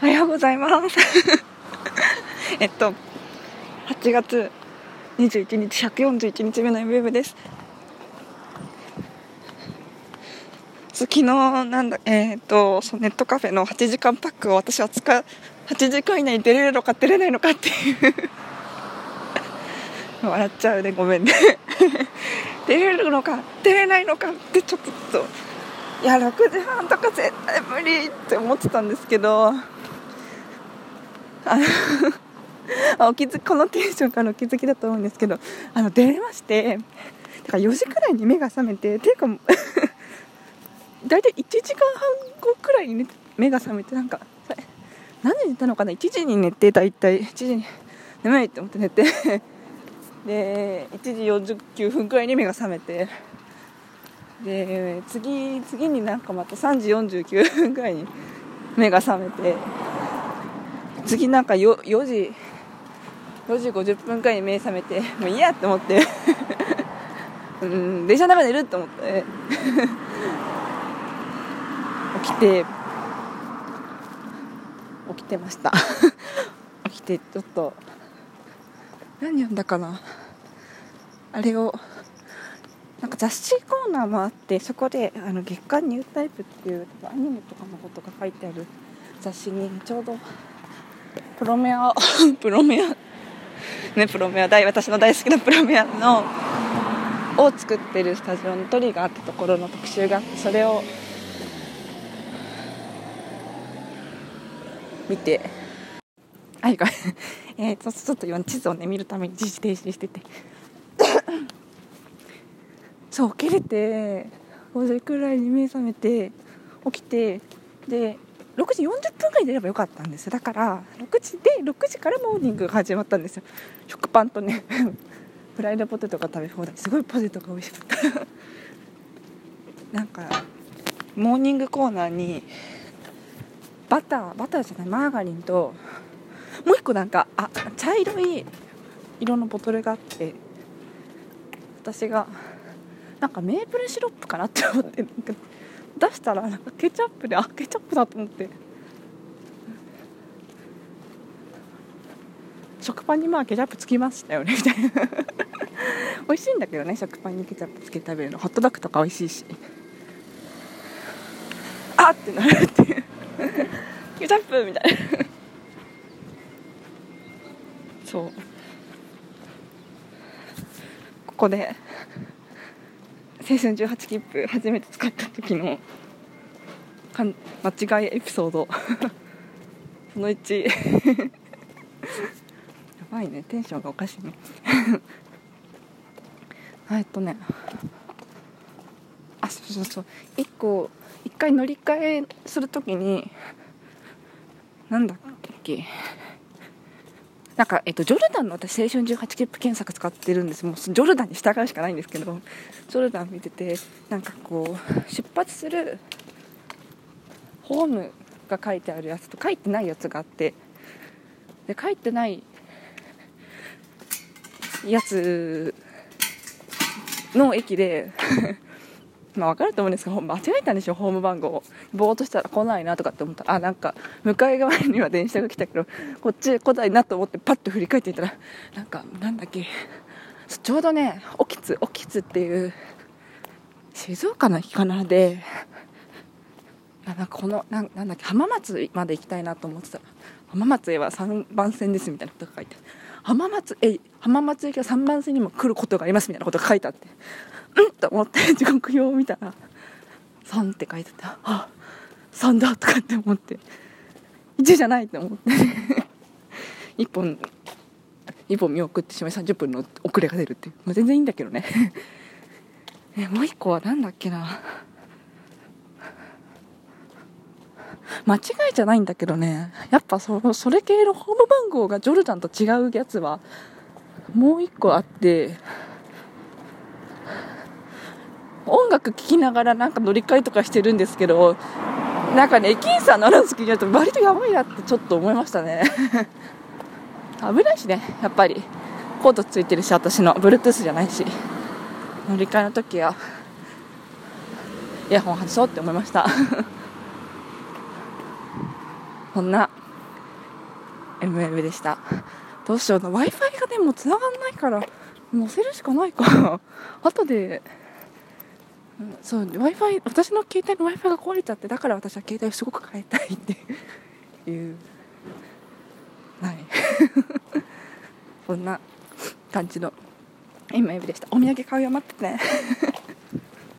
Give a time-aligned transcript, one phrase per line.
[0.00, 0.96] おはようございます。
[2.60, 2.94] えっと
[3.88, 4.48] 8月
[5.18, 7.34] 21日141日目の MWEB です。
[10.92, 15.24] 昨日なんだえー、っとそネットカフェの8時間パックを私は使う
[15.66, 18.14] 8時間以内に出れるのか出れないのかっていう。
[20.22, 21.32] 笑っちゃうねごめんね。
[22.68, 24.80] 出れるのか出れないのかってちょっ
[25.10, 25.26] と
[26.04, 29.52] いや6時半とか絶対無理って思ってたんですけど
[31.52, 31.64] あの
[33.08, 35.38] お気づこのテンションからお気づきだと思うんですけど
[35.74, 36.78] あの出れまして
[37.46, 39.26] だから4時くらいに目が覚めてていうか
[41.06, 42.08] 大体1時間半
[42.40, 43.06] 後くらいに、ね、
[43.36, 44.20] 目が覚めてなんか
[45.22, 47.64] 何時に寝たのかな？1時に寝て大体1時に
[48.22, 49.02] 眠いって思って寝て
[50.26, 53.08] で1時49分くらいに目が覚めて
[54.44, 58.06] で次次になんかまた3時49分くらいに
[58.76, 59.56] 目が覚めて
[61.06, 62.34] 次なんか 4, 4時
[63.48, 66.02] 4時50分くらいに目覚めてもういいやって思って。
[67.60, 69.24] うん電車の中で寝るって思って。
[72.22, 72.64] 起きて
[75.08, 75.72] 起きてました。
[76.84, 77.72] 起きてちょっと
[79.20, 80.00] 何読んだかな。
[81.32, 81.74] あれを
[83.00, 88.66] なんか雑誌コーナーもあってそこであの月刊ニュータイプっていうアニメとかのことが書いてある
[89.20, 90.16] 雑誌にちょうど
[91.38, 91.94] プロメア
[92.40, 92.88] プロメア
[93.96, 96.24] ねプロメア大私の大好きなプロメアの
[97.36, 100.82] を作ってるスタジオのトリガーってところの特集があってそれを
[105.08, 105.40] 見て
[106.60, 106.94] はいごめん
[107.60, 110.20] えー、ちょっと今地図をね見るために一時停止してて。
[113.10, 114.26] そう起きれて
[114.74, 116.30] 5時くらいに目覚めて
[116.84, 117.40] 起きて
[117.88, 118.16] で
[118.58, 120.28] 6時40分ぐらいに出ればよかったんです。
[120.28, 123.44] だから6時で6時からモーニングが始まったんですよ。
[123.86, 124.64] 食パンとね
[125.56, 126.76] フライドポテトが食べ放題。
[126.76, 128.12] すごいポテトが美味しかっ
[129.92, 129.96] た。
[129.96, 130.44] なんか
[131.14, 132.42] モーニングコーナーに
[133.88, 135.72] バターバターじゃないマーガリンと
[136.66, 138.44] もう一個なんかあ茶色い
[139.20, 140.34] 色のボトルがあって
[141.82, 142.26] 私が
[143.20, 145.04] なんかメープルシロップかなって思って
[145.98, 148.48] 出したらなんかケチャップであケチャップだと思って。
[152.80, 154.90] 食パンにまあケチャップつきましたよねみたいな。
[156.26, 158.38] 美味しいんだけどね食パンにケチャップつけて食べるの。
[158.38, 159.44] ホットドッグとか美味しいし。
[161.96, 162.14] あっ！
[162.14, 162.84] てなるって
[164.18, 164.98] ケチャップみたいな。
[168.06, 168.32] そう。
[171.26, 171.74] ここで
[173.48, 175.78] 青春18切符初めて使った時の
[177.14, 178.68] かん間違いエピソード。
[180.12, 180.70] その1 や
[183.10, 183.42] ばいね。
[183.48, 184.32] テンションがおかしいね。
[186.92, 187.36] えっとね。
[189.40, 190.04] あそうそうそう。
[190.36, 190.90] 1個
[191.24, 193.30] 1回乗り換えする時に
[194.90, 195.18] なんだっ
[195.64, 195.84] け？
[197.58, 200.64] なんか、えっと、ジョルダンの私、青春18切符検索使ってるんです。
[200.64, 202.40] もう、ジョルダンに従うしかないんですけど、
[202.88, 203.74] ジョルダン見てて、
[204.08, 205.98] なんかこう、出発する
[207.64, 208.12] ホーム
[208.48, 210.54] が書いてあるやつと書いてないやつがあって、
[211.66, 212.44] で、書いてない
[214.86, 215.74] やつ
[217.34, 218.12] の駅で
[219.36, 221.62] まあ分かると思うんですけど間違えたんでしょホーム番号
[221.92, 223.54] ぼーっとしたら来ないなとかって思ったら。
[223.54, 223.94] あなんか
[224.24, 225.86] 向かい側には電車が来たけど
[226.20, 228.34] こっち来ないなと思ってパッと振り返ってみたら
[228.74, 229.66] なんかなんだっけ。
[230.62, 232.72] ちょうどね興津興津っていう
[233.92, 235.42] 静岡の駅かなで
[237.04, 240.04] なんかこのななんだっけ浜松まで行きたいなと思ってたら
[240.48, 242.76] 浜松へは3番線ですみたいなことが書いて
[243.22, 247.06] 浜松え浜松駅は3番線にも来ることがありますみたいなことが書いてあって
[247.78, 249.54] うんと思って時刻表を見たら
[250.46, 251.68] 3って書いててあ
[252.32, 253.58] 3だとかって思って
[254.58, 256.08] 1じゃないって思って。
[256.98, 257.38] 1本
[258.48, 261.64] 1本見送ってしまい30分の遅れが出るっていう、まあ、全然いいんだけどね。
[263.16, 264.60] えもう1個は何だっけな。
[268.26, 269.72] 間違いじゃないんだけどね。
[269.90, 273.40] やっぱそそれ系のホーム番号がジョルダンと違うやつは
[274.34, 275.56] もう1個あって
[278.70, 281.56] 音楽聴きながらなんか乗り換えとかしてるんですけど
[282.34, 285.82] なんかね駅員さんのアナウンス聞いると割とやばいなってちょっと思いましたね。
[287.40, 288.62] 危ないしねやっぱり。
[289.22, 291.24] コードついてるし私の Bluetooth じゃないし。
[292.28, 293.14] 乗り換えの時は
[295.10, 296.26] イヤホン外そうって思いました。
[299.32, 299.70] こんな
[301.20, 301.98] MM でした。
[302.66, 304.82] どうしような w i f i がでも繋がんないから
[305.32, 306.60] 載せるしかないか。
[307.02, 307.62] 後で
[309.00, 313.56] うんそう w i f i 私の携帯の w i f i が壊れちゃってだから私は携帯をすごく変えたいって
[314.50, 314.76] いう。
[316.40, 316.56] はい。
[318.46, 318.80] こんな
[319.52, 319.92] 感じの
[320.72, 321.28] 今エビでした。
[321.30, 322.40] お土産買うよ待ってね。